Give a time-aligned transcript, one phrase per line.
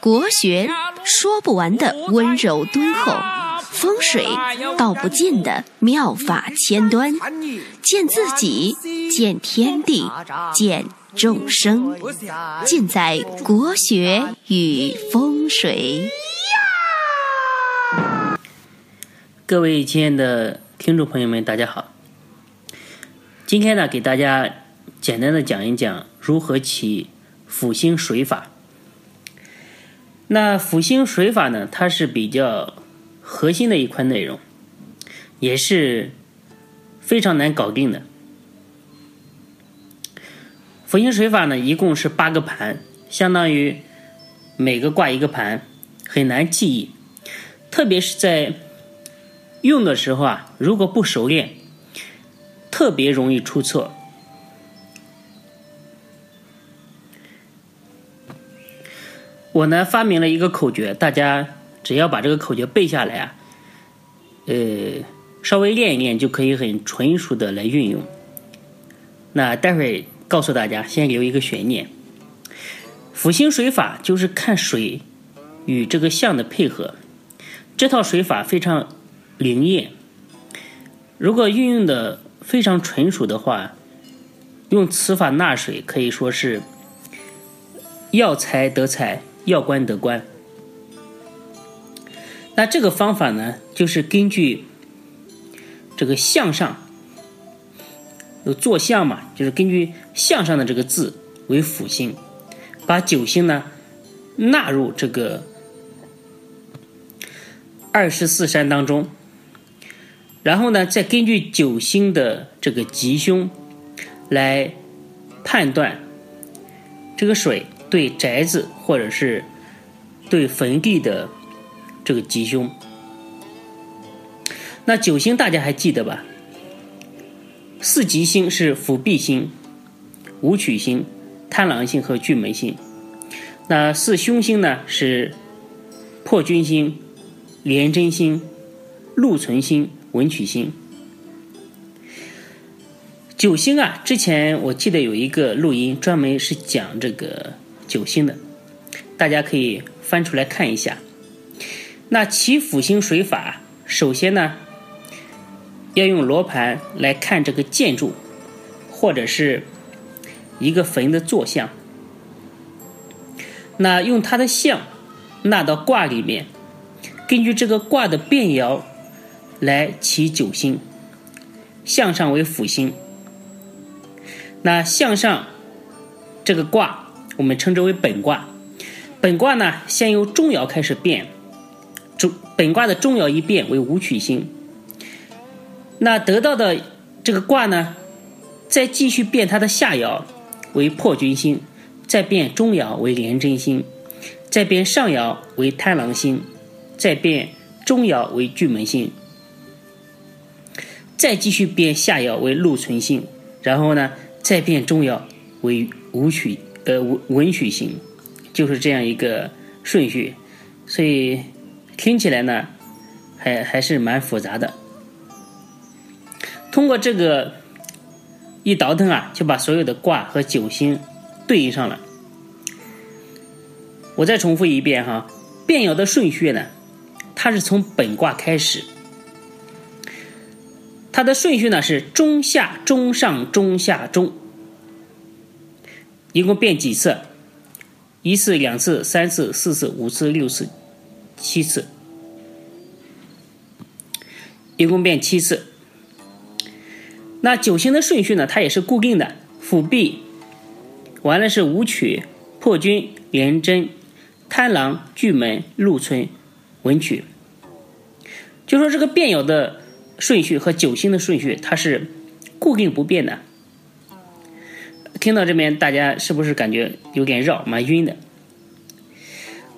[0.00, 0.68] 国学
[1.04, 3.16] 说不完的温柔敦厚，
[3.62, 4.26] 风水
[4.76, 7.14] 道不尽的妙法千端，
[7.80, 8.76] 见自己，
[9.10, 10.10] 见天地，
[10.52, 10.84] 见
[11.14, 11.96] 众生，
[12.66, 16.10] 尽在国学与风水。
[19.46, 21.90] 各位亲爱的听众朋友们，大家好。
[23.46, 24.50] 今天呢，给大家
[25.00, 27.08] 简单的讲一讲如何起
[27.52, 28.50] 辅星水法。
[30.28, 32.72] 那辅星水法呢，它是比较
[33.20, 34.40] 核心的一块内容，
[35.38, 36.12] 也是
[37.02, 38.02] 非常难搞定的。
[40.86, 42.80] 辅星水法呢，一共是八个盘，
[43.10, 43.82] 相当于
[44.56, 45.66] 每个挂一个盘，
[46.08, 46.90] 很难记忆，
[47.70, 48.54] 特别是在
[49.60, 51.50] 用的时候啊，如果不熟练。
[52.70, 53.94] 特别容易出错。
[59.52, 61.46] 我呢发明了一个口诀，大家
[61.82, 63.34] 只要把这个口诀背下来啊，
[64.46, 64.54] 呃，
[65.42, 68.02] 稍微练一练就可以很纯熟的来运用。
[69.34, 71.88] 那待会儿告诉大家，先留一个悬念。
[73.12, 75.00] 辅星水法就是看水
[75.66, 76.94] 与这个象的配合，
[77.76, 78.88] 这套水法非常
[79.38, 79.90] 灵验。
[81.18, 83.74] 如果运用的非常纯熟的话，
[84.70, 86.62] 用此法纳水可以说是
[88.10, 90.24] 要财得财，要官得官。
[92.54, 94.64] 那这个方法呢，就是根据
[95.96, 96.76] 这个向上
[98.44, 101.14] 有坐向嘛，就是根据向上的这个字
[101.46, 102.14] 为辅星，
[102.86, 103.64] 把九星呢
[104.36, 105.44] 纳入这个
[107.90, 109.08] 二十四山当中。
[110.42, 113.48] 然后呢，再根据九星的这个吉凶
[114.28, 114.74] 来
[115.44, 116.00] 判断
[117.16, 119.44] 这个水对宅子或者是
[120.30, 121.28] 对坟地的
[122.02, 122.70] 这个吉凶。
[124.86, 126.24] 那九星大家还记得吧？
[127.82, 129.50] 四吉星是辅弼星、
[130.40, 131.04] 武曲星、
[131.50, 132.74] 贪狼星和巨门星。
[133.68, 135.34] 那四凶星呢是
[136.24, 136.96] 破军星、
[137.62, 138.40] 廉贞星、
[139.14, 139.90] 禄存星。
[140.12, 140.70] 文曲星，
[143.38, 144.02] 九星啊！
[144.04, 147.54] 之前我记得有一个录音，专门是讲这个
[147.92, 148.38] 九星的，
[149.18, 150.96] 大家可以翻出来看一下。
[152.08, 154.54] 那起辅星水法，首先呢，
[155.92, 158.14] 要用罗盘来看这个建筑，
[158.90, 159.64] 或者是
[160.58, 161.68] 一个坟的坐向。
[163.76, 164.80] 那用它的像
[165.42, 166.46] 纳到卦里面，
[167.28, 168.80] 根据这个卦的变爻。
[169.60, 170.80] 来起九星，
[171.84, 172.92] 向上为辅星。
[174.62, 175.46] 那向上
[176.42, 177.11] 这个卦，
[177.42, 178.48] 我们称之为本卦。
[179.20, 181.26] 本卦呢，先由中爻开始变，
[182.16, 184.46] 中本卦的中爻一变为武曲星。
[185.98, 186.80] 那得到的
[187.24, 187.96] 这个卦呢，
[188.68, 190.22] 再继续变它的下爻
[190.74, 191.60] 为破军星，
[192.06, 193.82] 再变中爻为廉贞星，
[194.48, 196.42] 再变上爻为贪狼星，
[196.96, 197.48] 再变
[197.84, 199.10] 中爻为巨门星。
[201.16, 203.24] 再继续变下爻为禄存星，
[203.62, 205.22] 然后呢，再变中爻
[205.62, 207.98] 为武曲呃文文曲星，
[208.52, 209.50] 就是这样一个
[209.82, 210.34] 顺序，
[210.86, 211.40] 所以
[211.96, 212.68] 听起来呢，
[213.38, 214.72] 还还是蛮复杂的。
[216.70, 217.54] 通过这个
[218.62, 220.98] 一倒腾啊，就把所有的卦和九星
[221.46, 221.98] 对应上了。
[224.16, 225.26] 我再重复一遍哈，
[225.66, 226.66] 变爻的顺序呢，
[227.34, 228.84] 它是从本卦开始。
[231.12, 234.32] 它的顺序呢是中下中上中下中，
[236.32, 237.18] 一共变几次？
[238.22, 240.68] 一次、两次、三次、四次、五次、六次、
[241.36, 241.86] 七次，
[244.76, 245.66] 一共变七次。
[247.40, 248.46] 那九星的顺序呢？
[248.46, 250.20] 它也是固定的，辅弼，
[251.22, 252.22] 完了是武曲、
[252.60, 253.88] 破军、廉贞、
[254.48, 256.28] 贪狼、巨门、禄存、
[256.82, 257.24] 文曲。
[258.66, 259.80] 就说这个变爻的。
[260.18, 262.06] 顺序和九星的顺序，它是
[262.60, 263.40] 固定不变的。
[265.22, 268.16] 听到这边，大家是不是感觉有点绕，蛮晕的？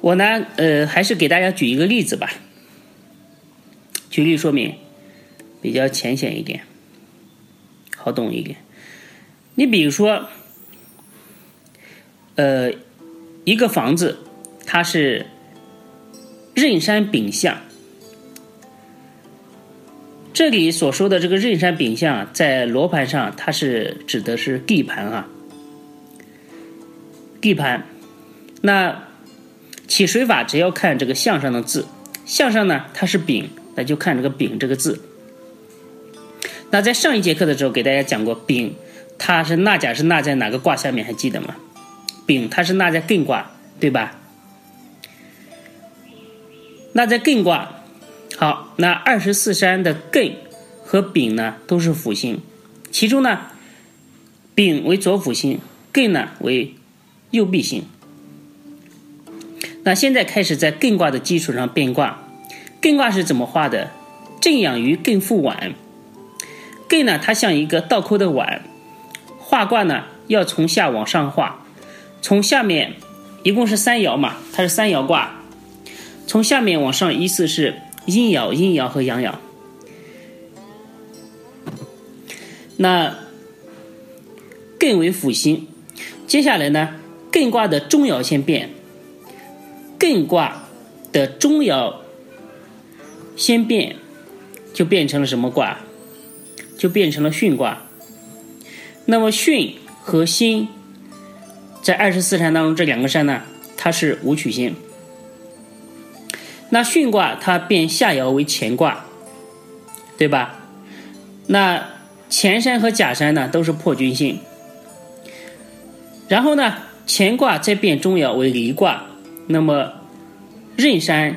[0.01, 2.31] 我呢，呃，还是给大家举一个例子吧，
[4.09, 4.75] 举例说明，
[5.61, 6.63] 比较浅显一点，
[7.95, 8.57] 好懂一点。
[9.55, 10.31] 你比如说，
[12.37, 12.73] 呃，
[13.45, 14.21] 一个房子，
[14.65, 15.27] 它是
[16.55, 17.59] 壬山丙向。
[20.33, 25.29] 这里所说的这个壬山丙向，在罗盘上，它是指的是地盘啊。
[27.45, 27.87] 地盘，
[28.63, 29.05] 那
[29.87, 31.87] 起水法只要看这个象上的字，
[32.25, 35.03] 象上呢它是丙，那就看这个丙这个字。
[36.71, 38.75] 那在上一节课的时候给大家讲过，丙
[39.19, 41.55] 它是纳甲是纳在哪个卦下面，还记得吗？
[42.25, 44.19] 丙它是纳在艮卦，对吧？
[46.95, 47.83] 那在艮卦，
[48.39, 50.33] 好，那二十四山的艮
[50.83, 52.41] 和丙呢都是辅星，
[52.91, 53.39] 其中呢，
[54.55, 55.61] 丙为左辅星，
[55.93, 56.75] 艮呢为
[57.31, 57.85] 右臂星。
[59.83, 62.27] 那现在开始在艮卦的基础上变卦，
[62.81, 63.91] 艮卦是怎么画的？
[64.41, 65.73] 正养于艮复碗，
[66.89, 68.63] 艮呢它像一个倒扣的碗，
[69.39, 71.65] 画卦呢要从下往上画，
[72.21, 72.95] 从下面
[73.43, 75.41] 一共是三爻嘛，它是三爻卦，
[76.27, 79.35] 从下面往上依次是阴爻、阴爻和阳爻。
[82.77, 83.15] 那
[84.79, 85.67] 艮为辅星，
[86.27, 86.97] 接下来呢，
[87.35, 88.71] 艮卦的中爻先变。
[89.99, 90.69] 艮卦
[91.11, 91.97] 的中爻
[93.37, 93.97] 先变，
[94.73, 95.81] 就变成了什么卦？
[96.79, 97.83] 就变成了巽卦。
[99.07, 100.69] 那么巽和辛
[101.83, 103.43] 在二十四山当中，这两个山呢，
[103.77, 104.77] 它是武曲星。
[106.71, 109.07] 那巽卦它变下爻为乾卦，
[110.17, 110.61] 对吧？
[111.49, 111.89] 那
[112.31, 114.39] 乾山和甲山呢，都是破军星。
[116.29, 119.05] 然后呢，乾卦再变中爻为离卦。
[119.47, 119.93] 那么，
[120.77, 121.37] 壬山、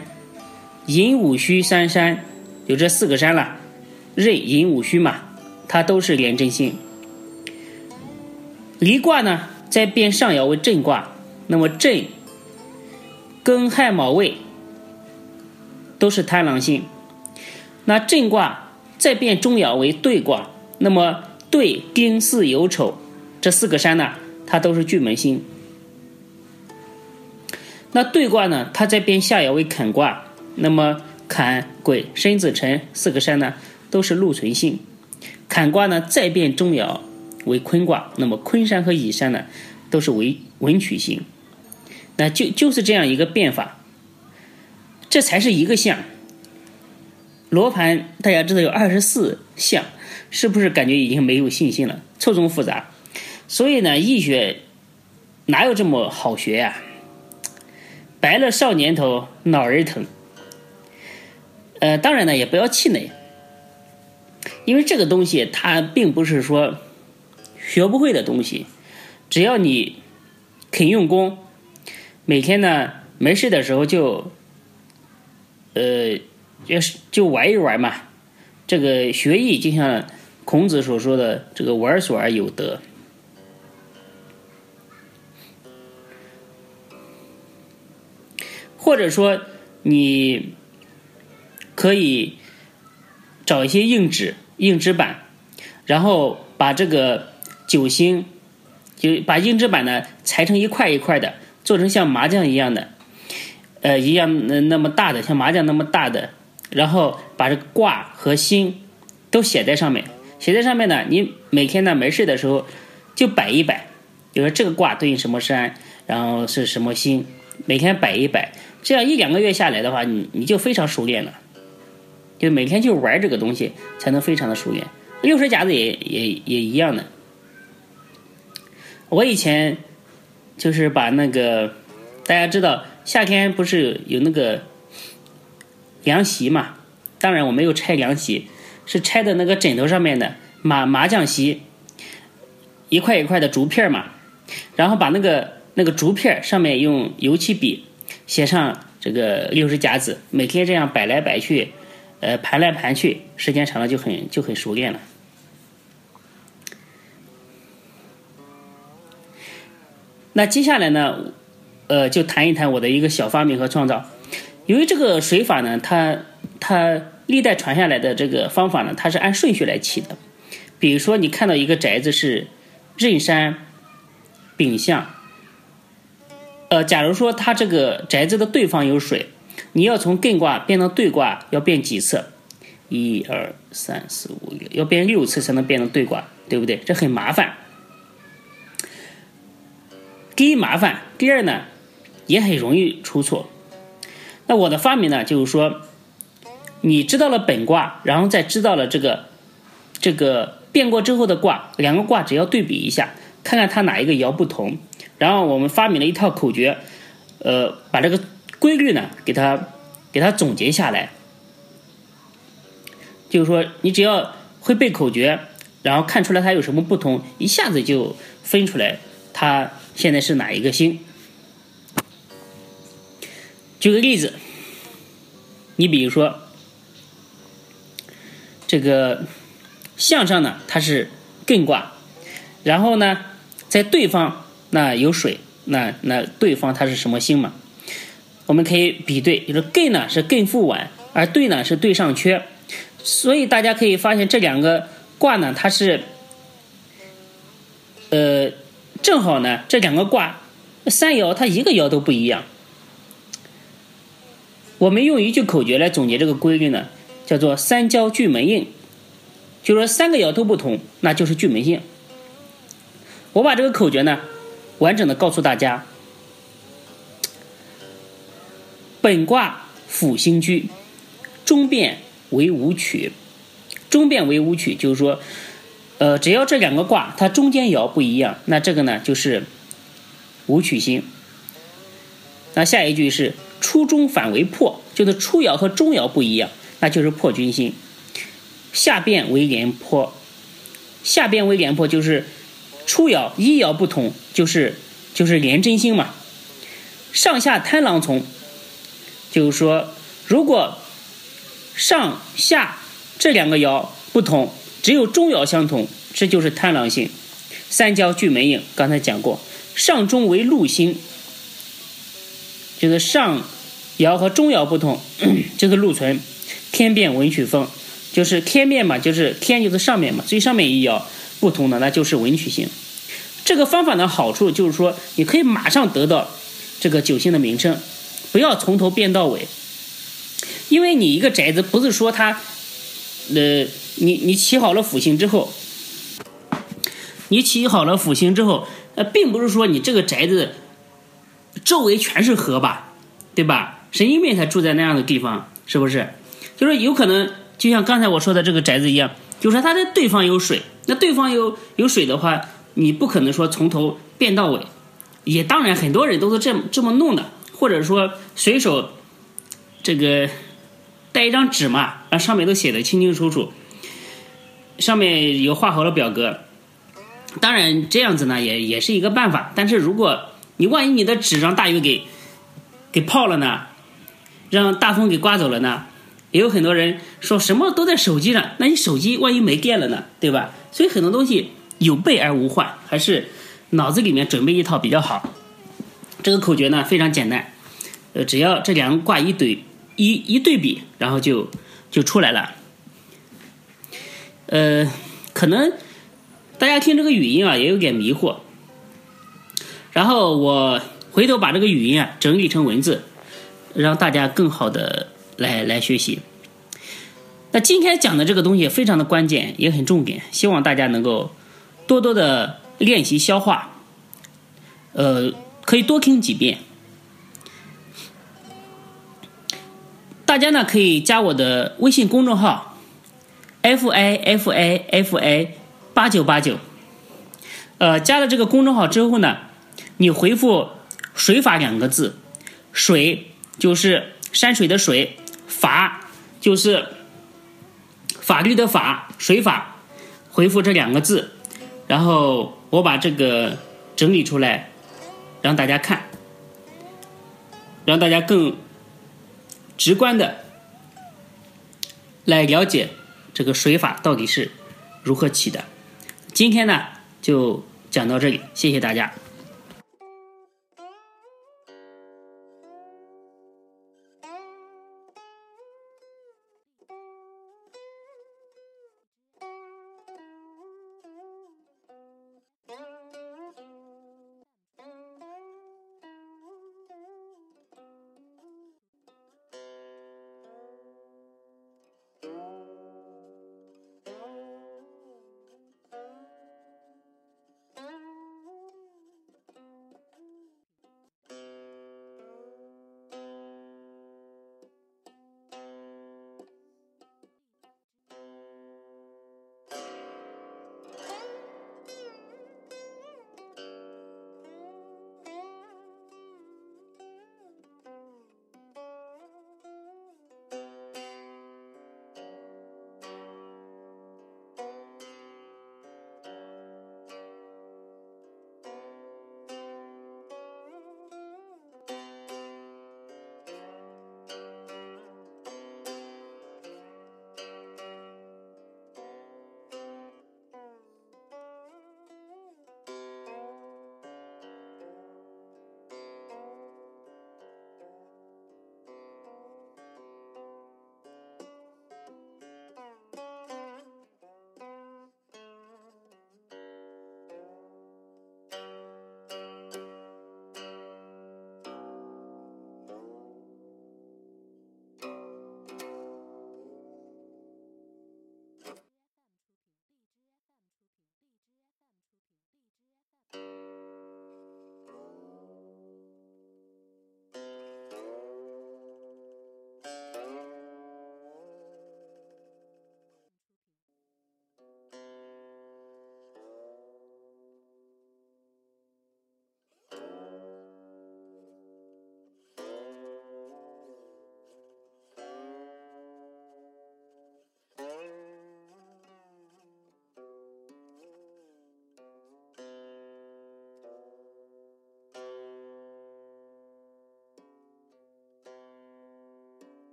[0.86, 2.24] 寅午戌三山，
[2.66, 3.58] 有这四个山了。
[4.16, 5.22] 壬寅午戌嘛，
[5.68, 6.74] 它都是廉贞星。
[8.80, 11.10] 离卦呢，再变上爻为震卦。
[11.48, 12.06] 那么震、
[13.44, 14.36] 庚亥卯未
[16.00, 16.84] 都是贪狼星。
[17.86, 20.50] 那震卦再变中爻为兑卦。
[20.80, 22.98] 那么兑、丁巳酉丑
[23.42, 24.14] 这四个山呢，
[24.46, 25.44] 它都是巨门星。
[27.94, 28.69] 那兑卦呢？
[28.74, 30.25] 它在变下爻为坎卦，
[30.56, 33.54] 那么坎、癸、申子辰四个山呢，
[33.89, 34.80] 都是禄存性。
[35.50, 37.00] 坎卦呢再变中爻
[37.45, 39.45] 为坤卦，那么坤山和乙山呢，
[39.89, 41.22] 都是为文曲星。
[42.18, 43.80] 那就就是这样一个变法，
[45.10, 46.00] 这才是一个象。
[47.50, 49.86] 罗盘大家知道有二十四象，
[50.30, 52.01] 是不是感觉已经没有信心了？
[52.19, 52.90] 错综复杂，
[53.48, 54.57] 所以呢，易学
[55.45, 56.75] 哪有这么好学呀？
[58.28, 60.06] 白了少年头，脑儿疼。
[61.80, 63.10] 呃，当然呢，也不要气馁，
[64.66, 66.78] 因为这个东西它并不是说
[67.58, 68.66] 学不会的东西，
[69.30, 70.02] 只要你
[70.72, 71.38] 肯用功，
[72.26, 74.30] 每天呢没事的时候就，
[75.74, 76.20] 呃，
[76.66, 77.94] 就是就玩一玩嘛。
[78.68, 80.06] 这个学艺就像
[80.44, 82.82] 孔子所说的“这个玩所而有得”。
[88.78, 89.42] 或者说，
[89.84, 90.54] 你
[91.76, 92.38] 可以
[93.46, 95.24] 找一些硬纸、硬纸板，
[95.86, 97.34] 然后把这个
[97.68, 98.26] 九星，
[98.96, 101.34] 就把硬纸板呢裁成一块一块的，
[101.64, 102.90] 做成像麻将一样的，
[103.82, 106.30] 呃，一样那么大的，像麻将那么大的，
[106.70, 108.82] 然后把这个卦和星
[109.30, 110.06] 都写在上面。
[110.40, 112.68] 写在上面呢，你每天呢没事的时候
[113.16, 113.88] 就摆一摆，
[114.34, 115.74] 就说这个卦对应什么山，
[116.06, 117.26] 然后是什么星，
[117.66, 118.52] 每天摆一摆。
[118.88, 121.34] 这样一两个月下来的话，你你就非常熟练了，
[122.40, 124.88] 就每天就玩这个东西，才能非常的熟练。
[125.22, 127.04] 六十甲子也也也一样的。
[129.10, 129.76] 我以前
[130.58, 131.74] 就是把那个
[132.26, 134.64] 大家知道夏天不是有那个
[136.06, 136.76] 凉席嘛？
[137.20, 138.48] 当然我没有拆凉席，
[138.86, 141.64] 是拆的那个枕头上面的麻麻将席，
[142.88, 144.14] 一块一块的竹片嘛，
[144.78, 147.84] 然后把那个那个竹片上面用油漆笔。
[148.28, 151.72] 写上这个六十甲子，每天这样摆来摆去，
[152.19, 155.00] 呃，盘来盘去，时间长了就很就很熟练了。
[160.34, 161.34] 那接下来呢，
[161.88, 164.06] 呃，就谈一谈我的一个小发明和创造。
[164.66, 166.19] 由于这个水法呢，它
[166.60, 170.18] 它历代传下来的这个方法呢，它是按顺序来起的。
[170.78, 172.48] 比如说，你看到一个宅子是
[172.98, 173.56] 壬山
[174.57, 175.17] 丙向。
[176.69, 179.28] 呃，假如说它这个宅子的对方有水，
[179.71, 182.26] 你要从艮卦变到兑卦，要变几次？
[182.90, 186.78] 一二三四五六，要变六次才能变成兑卦，对不对？
[186.78, 187.56] 这很麻烦。
[190.36, 191.64] 第一麻烦，第二呢，
[192.28, 193.50] 也很容易出错。
[194.45, 195.81] 那我的发明呢，就是说，
[196.81, 199.26] 你知道了本卦，然后再知道了这个
[200.00, 204.78] 这个变过之后的卦，两个卦只要对比一下，看看它哪一个爻不同。
[205.18, 206.78] 然后我们发明了一套口诀，
[207.40, 208.19] 呃，把这个
[208.59, 209.68] 规律呢，给它
[210.12, 211.12] 给它总结下来。
[213.30, 215.40] 就是说，你只要会背口诀，
[215.83, 219.00] 然后看出来它有什么不同，一下子就分出来
[219.33, 221.00] 它现在是哪一个星。
[223.80, 224.33] 举个例子，
[225.76, 226.40] 你比如说
[228.66, 229.26] 这个
[229.97, 231.09] 向上呢，它是
[231.45, 231.92] 艮卦，
[232.64, 233.26] 然后呢，
[233.69, 237.54] 在对方那有水，那那对方它是什么星嘛？
[238.45, 242.44] 我们可以比对，就是艮呢是艮复晚，而兑呢是兑上缺。
[243.04, 246.02] 所以大家可以发现这两个卦呢，它是，
[248.09, 248.52] 呃，
[249.02, 250.42] 正好呢，这两个卦
[250.88, 252.44] 三爻它一个爻都不一样。
[254.78, 256.88] 我们用一句口诀来总结这个规律呢，
[257.26, 258.68] 叫做“三焦聚门应”，
[259.64, 261.81] 就说三个爻都不同，那就是巨门性。
[263.33, 264.19] 我把这个口诀呢，
[264.80, 265.86] 完整的告诉大家：
[269.02, 270.69] 本卦辅星居，
[271.46, 272.00] 中变。
[272.31, 273.14] 为武曲，
[273.90, 275.22] 中变为武曲，就是说，
[275.98, 279.46] 呃，只要这两个卦它中间爻不一样，那这个呢就是
[280.48, 281.02] 武曲星。
[282.54, 286.50] 那下一句是初中反为破，就是初爻和中爻不一样，
[286.81, 287.74] 那就是破军星。
[288.74, 290.14] 下变为廉颇，
[291.06, 292.26] 下变为廉颇就是
[292.88, 294.80] 初爻一爻不同，就是
[295.14, 296.16] 就是廉贞星嘛。
[297.14, 298.26] 上下贪狼从，
[299.32, 299.94] 就是说
[300.26, 300.80] 如果。
[301.80, 302.80] 上下
[303.20, 304.52] 这两个爻不同，
[304.82, 307.08] 只有中爻相同，这就是贪狼星。
[307.70, 309.40] 三焦聚门应，刚才讲过，
[309.76, 310.98] 上中为禄星，
[312.80, 313.44] 就是上
[314.00, 315.00] 爻和中爻不同，
[315.56, 316.20] 就 是禄存，
[316.72, 317.68] 天变文曲风，
[318.12, 321.04] 就是天变嘛，就是天就是上面嘛，最上面一爻
[321.47, 322.68] 不同的，那就是文曲星。
[323.45, 326.30] 这个方法的好处就是说，你可以马上得到
[326.81, 327.80] 这个九星的名称，
[328.33, 329.47] 不要从头变到尾。
[330.68, 332.42] 因为你一个宅子不是说它，
[333.33, 335.54] 呃，你你起好了辅星之后，
[337.30, 340.56] 你起好了辅星之后，呃，并不是说你这个宅子
[341.63, 342.92] 周围全是河吧，
[343.33, 343.87] 对吧？
[343.94, 346.09] 神经病才住在那样的地方，是不是？
[346.57, 352.42] 就是有可能，就像刚才我说的这个宅子一样，就是说它的对方有水，那对方有有水的话，
[352.74, 354.66] 你不可能说从头变到尾。
[355.24, 358.90] 也当然，很多人都是这么这么弄的，或者说随手
[359.84, 360.28] 这个。
[361.14, 363.52] 带一张纸嘛，让上面都写的清清楚楚，
[364.78, 366.42] 上面有画好了表格。
[367.42, 369.52] 当然这样子呢，也也是一个办法。
[369.56, 370.26] 但是如果
[370.58, 372.04] 你万一你的纸让大雨给
[372.92, 373.62] 给泡了呢，
[374.52, 375.86] 让大风给刮走了呢，
[376.31, 380.54] 也有很多人说什么都在手机上，那你手机万一没电了呢，对吧？
[380.72, 383.30] 所以很多东西有备而无患，还是
[383.72, 385.34] 脑子里面准备一套比较好。
[386.24, 387.54] 这个口诀呢非常简单，
[388.14, 389.64] 呃，只要这两个挂一对。
[390.00, 391.50] 一一对比，然后就
[391.90, 392.52] 就出来了。
[394.46, 394.88] 呃，
[395.34, 395.74] 可能
[396.60, 398.36] 大家听这个语音啊，也有点迷惑。
[399.92, 400.80] 然后我
[401.12, 403.06] 回头把这个语音啊整理成文字，
[403.74, 405.07] 让大家更好的
[405.38, 406.20] 来来学习。
[407.52, 411.32] 那今天讲的这个东西非常的关键，也很重点，希望大家能够
[411.88, 413.76] 多多的练习消化。
[414.94, 415.32] 呃，
[415.64, 416.58] 可以多听几遍。
[420.26, 422.78] 大家呢可以加我的微信公众号
[423.62, 425.58] ，f a f a f a
[425.94, 426.58] 八九八九。
[427.78, 429.38] 呃，加了这个公众号之后呢，
[429.98, 430.70] 你回复
[431.16, 432.18] “水法”两个字
[432.74, 435.16] ，“水”就是山水的“水
[435.59, 436.07] ”，“法”
[436.40, 436.87] 就是
[438.21, 439.76] 法律的“法”，水法。
[440.31, 441.31] 回复这两个字，
[441.87, 443.57] 然后我把这个
[443.95, 444.69] 整理出来，
[445.42, 446.04] 让大家看，
[447.85, 448.56] 让大家更。
[449.78, 450.44] 直观的
[452.26, 452.90] 来了解
[453.31, 454.49] 这个水法到底是
[455.04, 455.66] 如何起的。
[456.33, 456.81] 今天呢
[457.21, 459.14] 就讲到这里，谢谢大家。